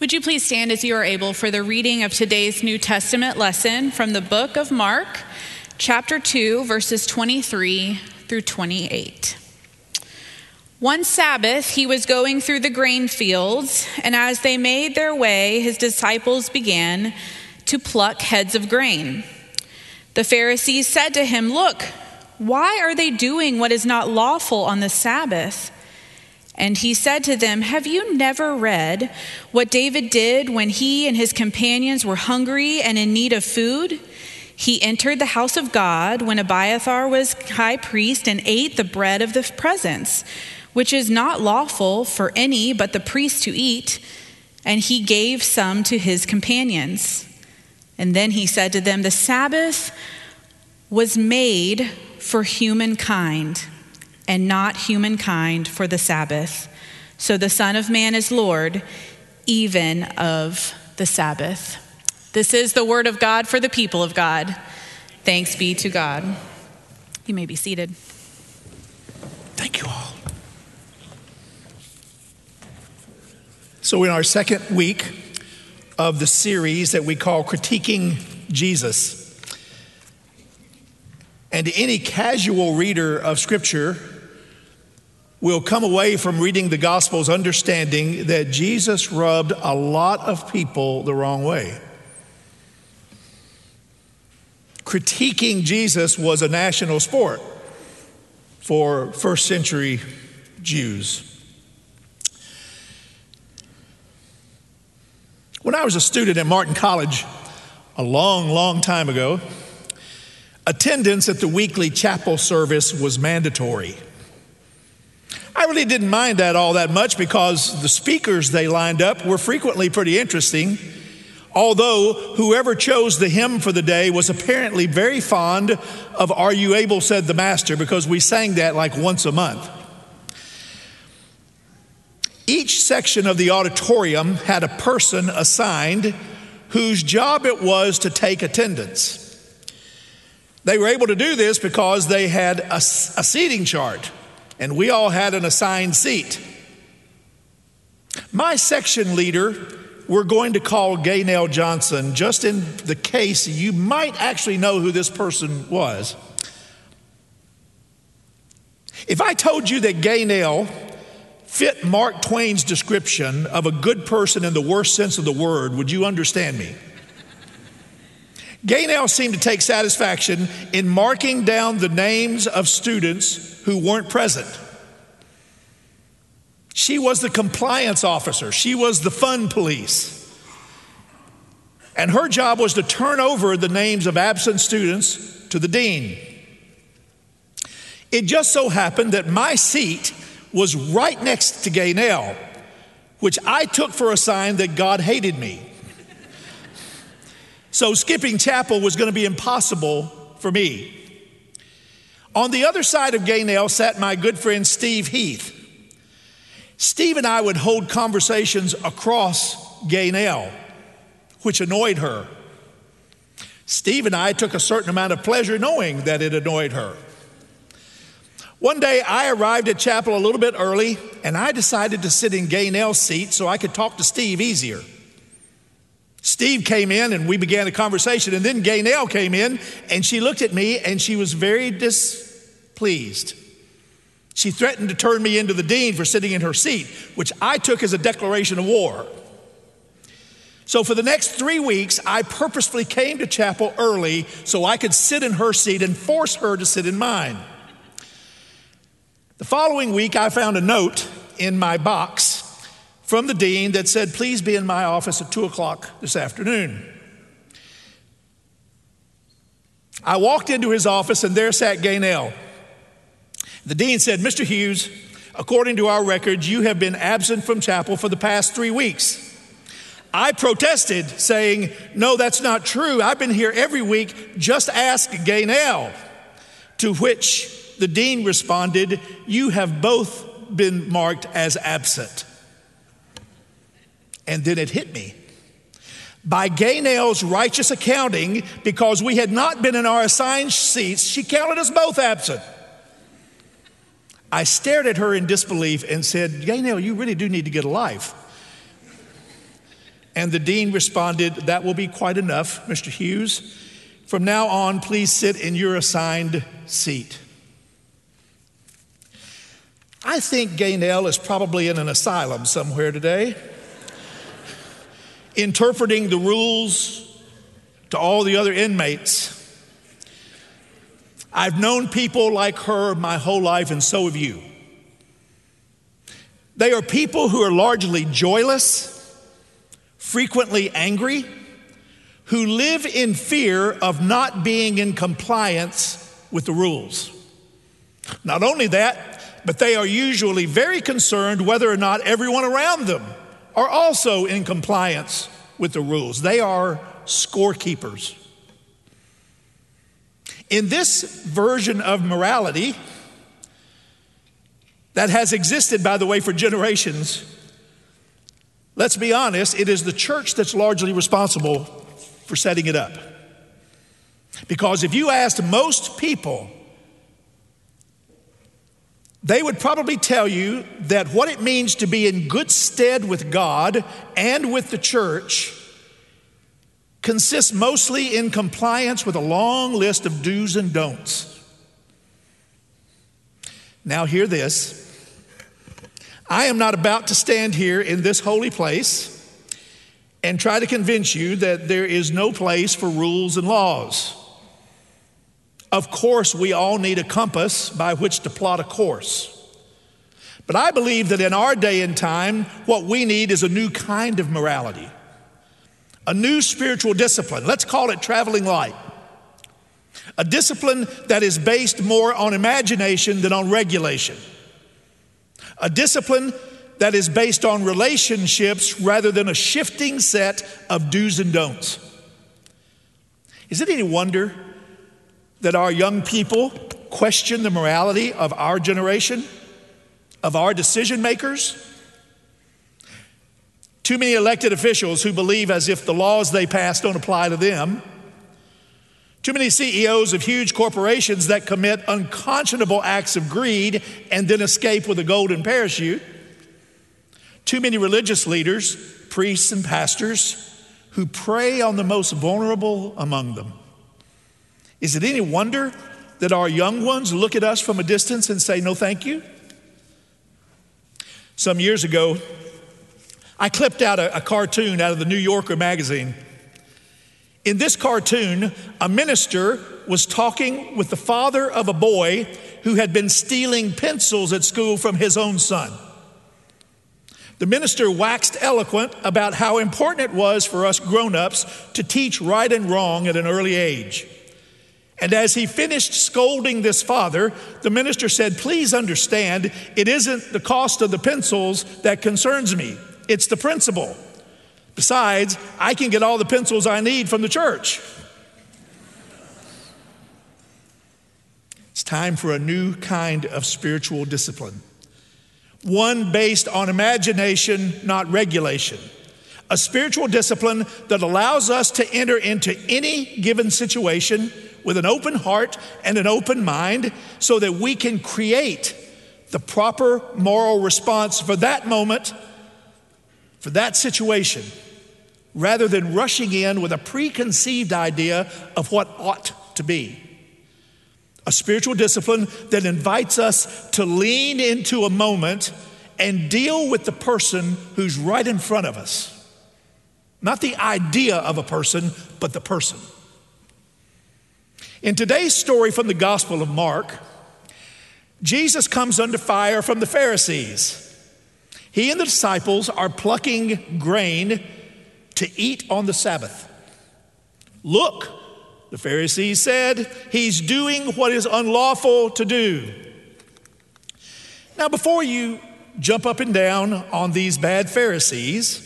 [0.00, 3.36] Would you please stand as you are able for the reading of today's New Testament
[3.36, 5.08] lesson from the book of Mark,
[5.76, 7.98] chapter 2, verses 23
[8.28, 9.36] through 28.
[10.78, 15.62] One Sabbath, he was going through the grain fields, and as they made their way,
[15.62, 17.12] his disciples began
[17.64, 19.24] to pluck heads of grain.
[20.14, 21.82] The Pharisees said to him, Look,
[22.38, 25.72] why are they doing what is not lawful on the Sabbath?
[26.58, 29.10] And he said to them, Have you never read
[29.52, 34.00] what David did when he and his companions were hungry and in need of food?
[34.54, 39.22] He entered the house of God when Abiathar was high priest and ate the bread
[39.22, 40.24] of the presence,
[40.72, 44.00] which is not lawful for any but the priest to eat,
[44.64, 47.24] and he gave some to his companions.
[47.96, 49.96] And then he said to them, The Sabbath
[50.90, 53.64] was made for humankind
[54.28, 56.68] and not humankind for the Sabbath.
[57.16, 58.82] So the Son of Man is Lord,
[59.46, 61.78] even of the Sabbath.
[62.34, 64.54] This is the word of God for the people of God.
[65.24, 66.36] Thanks be to God.
[67.26, 67.96] You may be seated.
[69.56, 70.12] Thank you all.
[73.80, 75.10] So, in our second week
[75.98, 78.16] of the series that we call Critiquing
[78.52, 79.40] Jesus,
[81.50, 83.96] and any casual reader of Scripture
[85.40, 91.04] will come away from reading the Gospels understanding that Jesus rubbed a lot of people
[91.04, 91.80] the wrong way.
[94.84, 97.40] Critiquing Jesus was a national sport
[98.60, 100.00] for first century
[100.62, 101.24] Jews.
[105.62, 107.24] When I was a student at Martin College
[107.96, 109.40] a long, long time ago,
[110.66, 113.96] attendance at the weekly chapel service was mandatory.
[115.68, 119.90] Really didn't mind that all that much because the speakers they lined up were frequently
[119.90, 120.78] pretty interesting.
[121.54, 125.72] Although whoever chose the hymn for the day was apparently very fond
[126.14, 129.70] of Are You Able, said the Master, because we sang that like once a month.
[132.46, 136.14] Each section of the auditorium had a person assigned
[136.70, 139.22] whose job it was to take attendance.
[140.64, 144.10] They were able to do this because they had a, a seating chart
[144.58, 146.40] and we all had an assigned seat.
[148.32, 149.54] My section leader,
[150.08, 154.90] we're going to call Gaynell Johnson, just in the case you might actually know who
[154.90, 156.16] this person was.
[159.06, 160.68] If I told you that Gaynell
[161.44, 165.74] fit Mark Twain's description of a good person in the worst sense of the word,
[165.74, 166.74] would you understand me?
[168.66, 174.48] Gaynell seemed to take satisfaction in marking down the names of students who weren't present.
[176.74, 180.16] She was the compliance officer, she was the fun police.
[181.96, 186.16] And her job was to turn over the names of absent students to the dean.
[188.12, 190.14] It just so happened that my seat
[190.52, 192.36] was right next to Gaynell,
[193.18, 195.67] which I took for a sign that God hated me.
[197.78, 200.06] So skipping chapel was going to be impossible
[200.40, 200.92] for me.
[202.34, 205.54] On the other side of Gaynell sat my good friend Steve Heath.
[206.76, 210.50] Steve and I would hold conversations across Gaynell,
[211.42, 212.26] which annoyed her.
[213.64, 216.96] Steve and I took a certain amount of pleasure knowing that it annoyed her.
[218.58, 222.34] One day I arrived at chapel a little bit early and I decided to sit
[222.34, 224.80] in Gaynell's seat so I could talk to Steve easier.
[226.22, 230.20] Steve came in and we began a conversation, and then Gaynell came in and she
[230.20, 233.34] looked at me and she was very displeased.
[234.34, 236.86] She threatened to turn me into the dean for sitting in her seat,
[237.16, 239.06] which I took as a declaration of war.
[240.64, 244.92] So, for the next three weeks, I purposefully came to chapel early so I could
[244.92, 247.38] sit in her seat and force her to sit in mine.
[249.38, 251.08] The following week, I found a note
[251.38, 252.37] in my box
[253.08, 256.84] from the dean that said, Please be in my office at 2 o'clock this afternoon.
[260.04, 262.34] I walked into his office and there sat Gaynell.
[263.64, 264.44] The dean said, Mr.
[264.44, 264.90] Hughes,
[265.34, 269.24] according to our records, you have been absent from chapel for the past three weeks.
[270.12, 273.00] I protested, saying, No, that's not true.
[273.00, 274.36] I've been here every week.
[274.36, 275.94] Just ask Gaynell.
[276.78, 282.26] To which the dean responded, You have both been marked as absent.
[284.28, 285.14] And then it hit me.
[286.24, 291.58] By Gaynell's righteous accounting, because we had not been in our assigned seats, she counted
[291.58, 292.42] us both absent.
[294.30, 297.64] I stared at her in disbelief and said, Gaynell, you really do need to get
[297.64, 298.14] a life.
[300.14, 302.90] And the dean responded, That will be quite enough, Mr.
[302.90, 303.56] Hughes.
[304.06, 307.18] From now on, please sit in your assigned seat.
[310.04, 313.36] I think Gaynell is probably in an asylum somewhere today,
[315.38, 317.04] interpreting the rules
[317.90, 319.34] to all the other inmates.
[321.32, 324.42] I've known people like her my whole life, and so have you.
[326.56, 328.94] They are people who are largely joyless,
[329.96, 331.24] frequently angry,
[332.24, 337.12] who live in fear of not being in compliance with the rules.
[338.24, 343.04] Not only that, but they are usually very concerned whether or not everyone around them
[343.58, 345.28] are also in compliance
[345.58, 346.22] with the rules.
[346.22, 348.14] They are scorekeepers.
[350.48, 352.76] In this version of morality
[354.94, 357.24] that has existed, by the way, for generations,
[358.76, 361.64] let's be honest, it is the church that's largely responsible
[362.26, 362.92] for setting it up.
[364.46, 366.48] Because if you asked most people,
[369.28, 373.30] they would probably tell you that what it means to be in good stead with
[373.30, 373.84] God
[374.16, 375.54] and with the church
[377.02, 381.44] consists mostly in compliance with a long list of do's and don'ts.
[383.84, 384.86] Now, hear this.
[386.26, 389.14] I am not about to stand here in this holy place
[390.22, 394.17] and try to convince you that there is no place for rules and laws.
[395.70, 399.34] Of course, we all need a compass by which to plot a course.
[400.46, 403.68] But I believe that in our day and time, what we need is a new
[403.70, 404.88] kind of morality
[406.08, 407.46] a new spiritual discipline.
[407.46, 408.74] Let's call it traveling light.
[410.16, 414.16] A discipline that is based more on imagination than on regulation.
[415.58, 416.32] A discipline
[416.78, 421.78] that is based on relationships rather than a shifting set of do's and don'ts.
[423.50, 424.34] Is it any wonder
[425.40, 426.50] that our young people
[426.90, 429.24] question the morality of our generation,
[430.22, 431.64] of our decision makers?
[433.82, 437.36] Too many elected officials who believe as if the laws they pass don't apply to
[437.36, 437.82] them.
[439.22, 444.86] Too many CEOs of huge corporations that commit unconscionable acts of greed and then escape
[444.86, 446.02] with a golden parachute.
[447.44, 448.76] Too many religious leaders,
[449.08, 450.54] priests, and pastors
[450.90, 453.52] who prey on the most vulnerable among them.
[454.80, 455.72] Is it any wonder
[456.20, 459.22] that our young ones look at us from a distance and say, No, thank you?
[461.36, 462.18] Some years ago,
[463.38, 466.14] I clipped out a, a cartoon out of the New Yorker magazine.
[467.44, 472.24] In this cartoon, a minister was talking with the father of a boy
[472.64, 475.72] who had been stealing pencils at school from his own son.
[477.38, 482.20] The minister waxed eloquent about how important it was for us grown ups to teach
[482.20, 484.06] right and wrong at an early age.
[485.00, 490.40] And as he finished scolding this father, the minister said, Please understand, it isn't the
[490.40, 492.76] cost of the pencils that concerns me.
[493.08, 493.96] It's the principle.
[494.74, 497.80] Besides, I can get all the pencils I need from the church.
[501.70, 504.62] It's time for a new kind of spiritual discipline.
[505.62, 508.78] One based on imagination, not regulation.
[509.50, 514.32] A spiritual discipline that allows us to enter into any given situation
[514.68, 518.76] with an open heart and an open mind so that we can create
[519.30, 522.12] the proper moral response for that moment
[523.40, 524.42] for that situation
[525.34, 529.98] rather than rushing in with a preconceived idea of what ought to be.
[531.26, 535.50] A spiritual discipline that invites us to lean into a moment
[535.98, 539.14] and deal with the person who's right in front of us.
[540.20, 542.78] Not the idea of a person, but the person.
[544.80, 547.00] In today's story from the Gospel of Mark,
[548.22, 550.84] Jesus comes under fire from the Pharisees.
[551.72, 554.40] He and the disciples are plucking grain
[555.16, 556.48] to eat on the Sabbath.
[557.64, 558.08] Look,
[558.70, 562.72] the Pharisees said, he's doing what is unlawful to do.
[564.56, 565.40] Now, before you
[565.80, 568.64] jump up and down on these bad Pharisees,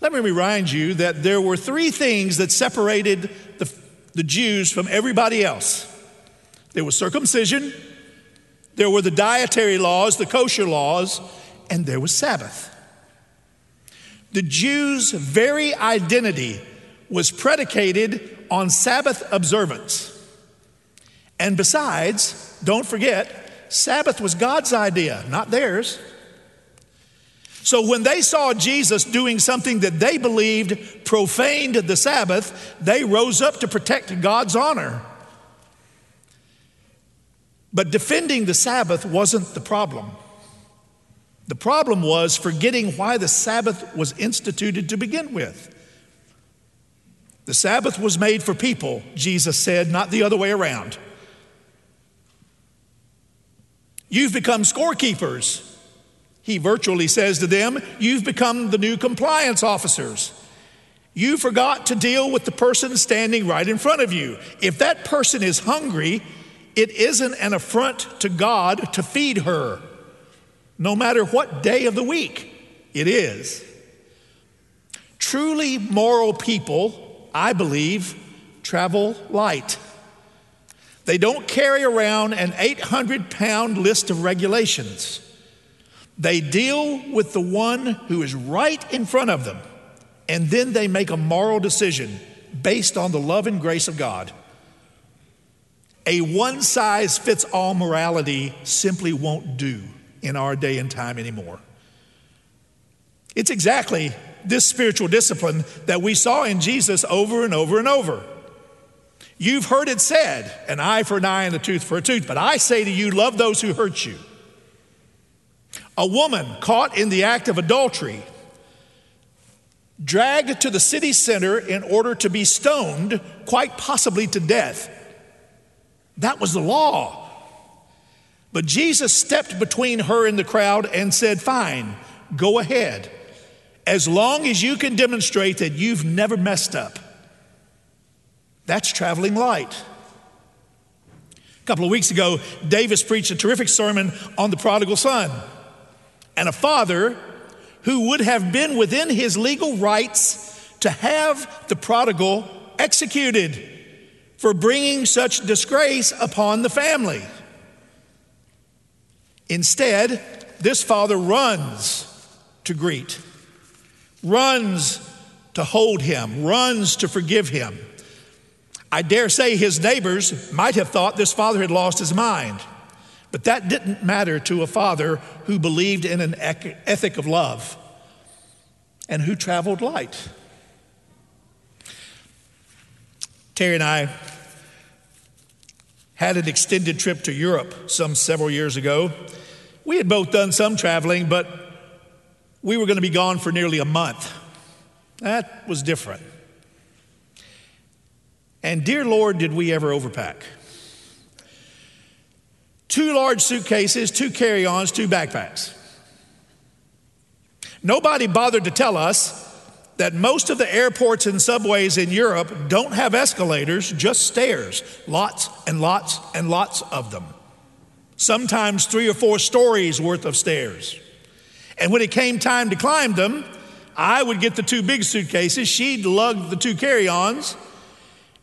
[0.00, 3.30] let me remind you that there were three things that separated
[4.14, 5.90] the Jews from everybody else
[6.74, 7.72] there was circumcision,
[8.74, 11.20] there were the dietary laws, the kosher laws,
[11.70, 12.68] and there was Sabbath.
[14.32, 16.60] The Jews' very identity
[17.08, 20.10] was predicated on Sabbath observance.
[21.38, 26.00] And besides, don't forget, Sabbath was God's idea, not theirs.
[27.64, 33.40] So when they saw Jesus doing something that they believed profaned the Sabbath, they rose
[33.40, 35.00] up to protect God's honor.
[37.72, 40.10] But defending the Sabbath wasn't the problem.
[41.48, 45.74] The problem was forgetting why the Sabbath was instituted to begin with.
[47.46, 50.98] The Sabbath was made for people, Jesus said, not the other way around.
[54.10, 55.73] You've become scorekeepers.
[56.44, 60.30] He virtually says to them, You've become the new compliance officers.
[61.14, 64.36] You forgot to deal with the person standing right in front of you.
[64.60, 66.22] If that person is hungry,
[66.76, 69.80] it isn't an affront to God to feed her,
[70.78, 72.52] no matter what day of the week
[72.92, 73.64] it is.
[75.18, 78.20] Truly moral people, I believe,
[78.62, 79.78] travel light.
[81.06, 85.23] They don't carry around an 800 pound list of regulations.
[86.18, 89.58] They deal with the one who is right in front of them,
[90.28, 92.20] and then they make a moral decision
[92.62, 94.30] based on the love and grace of God.
[96.06, 99.82] A one size fits all morality simply won't do
[100.22, 101.58] in our day and time anymore.
[103.34, 104.12] It's exactly
[104.44, 108.22] this spiritual discipline that we saw in Jesus over and over and over.
[109.38, 112.28] You've heard it said, an eye for an eye and a tooth for a tooth,
[112.28, 114.16] but I say to you, love those who hurt you.
[115.96, 118.22] A woman caught in the act of adultery,
[120.02, 124.90] dragged to the city center in order to be stoned, quite possibly to death.
[126.18, 127.30] That was the law.
[128.52, 131.96] But Jesus stepped between her and the crowd and said, Fine,
[132.36, 133.10] go ahead,
[133.86, 136.98] as long as you can demonstrate that you've never messed up.
[138.66, 139.82] That's traveling light.
[141.34, 145.30] A couple of weeks ago, Davis preached a terrific sermon on the prodigal son.
[146.36, 147.16] And a father
[147.82, 152.48] who would have been within his legal rights to have the prodigal
[152.78, 153.70] executed
[154.38, 157.22] for bringing such disgrace upon the family.
[159.48, 160.20] Instead,
[160.60, 162.10] this father runs
[162.64, 163.18] to greet,
[164.22, 164.98] runs
[165.54, 167.78] to hold him, runs to forgive him.
[168.90, 172.60] I dare say his neighbors might have thought this father had lost his mind.
[173.34, 177.76] But that didn't matter to a father who believed in an ethic of love
[179.08, 180.28] and who traveled light.
[183.56, 184.14] Terry and I
[186.14, 189.10] had an extended trip to Europe some several years ago.
[189.84, 191.48] We had both done some traveling, but
[192.62, 194.32] we were going to be gone for nearly a month.
[195.18, 196.22] That was different.
[198.62, 200.36] And dear Lord, did we ever overpack.
[202.94, 205.76] Two large suitcases, two carry ons, two backpacks.
[207.82, 209.52] Nobody bothered to tell us
[209.96, 214.84] that most of the airports and subways in Europe don't have escalators, just stairs.
[215.08, 217.24] Lots and lots and lots of them.
[218.16, 220.96] Sometimes three or four stories worth of stairs.
[221.76, 223.44] And when it came time to climb them,
[223.96, 227.56] I would get the two big suitcases, she'd lug the two carry ons,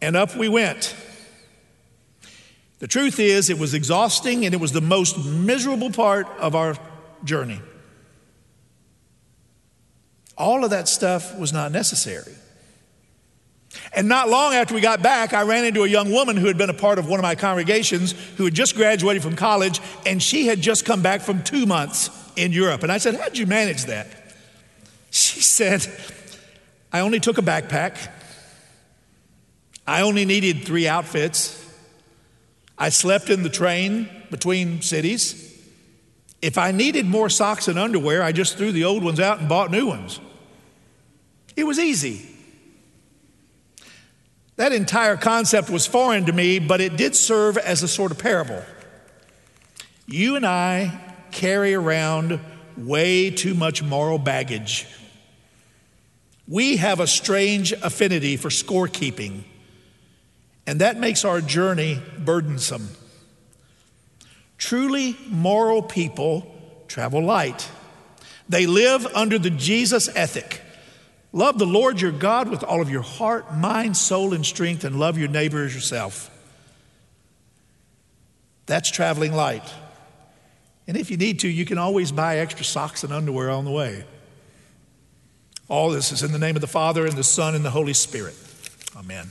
[0.00, 0.94] and up we went.
[2.78, 6.76] The truth is, it was exhausting and it was the most miserable part of our
[7.24, 7.60] journey.
[10.36, 12.34] All of that stuff was not necessary.
[13.94, 16.58] And not long after we got back, I ran into a young woman who had
[16.58, 20.22] been a part of one of my congregations who had just graduated from college, and
[20.22, 22.82] she had just come back from two months in Europe.
[22.82, 24.06] And I said, How'd you manage that?
[25.10, 25.86] She said,
[26.92, 28.10] I only took a backpack.
[29.86, 31.62] I only needed three outfits.
[32.78, 35.42] I slept in the train between cities.
[36.42, 39.48] If I needed more socks and underwear, I just threw the old ones out and
[39.48, 40.20] bought new ones.
[41.56, 42.28] It was easy.
[44.56, 48.18] That entire concept was foreign to me, but it did serve as a sort of
[48.18, 48.62] parable.
[50.06, 52.40] You and I carry around
[52.76, 54.86] way too much moral baggage.
[56.46, 59.44] We have a strange affinity for scorekeeping.
[60.66, 62.88] And that makes our journey burdensome.
[64.58, 66.54] Truly moral people
[66.88, 67.68] travel light.
[68.48, 70.60] They live under the Jesus ethic.
[71.32, 74.98] Love the Lord your God with all of your heart, mind, soul, and strength, and
[74.98, 76.30] love your neighbor as yourself.
[78.66, 79.68] That's traveling light.
[80.88, 83.70] And if you need to, you can always buy extra socks and underwear on the
[83.70, 84.04] way.
[85.68, 87.92] All this is in the name of the Father, and the Son, and the Holy
[87.92, 88.36] Spirit.
[88.96, 89.26] Amen.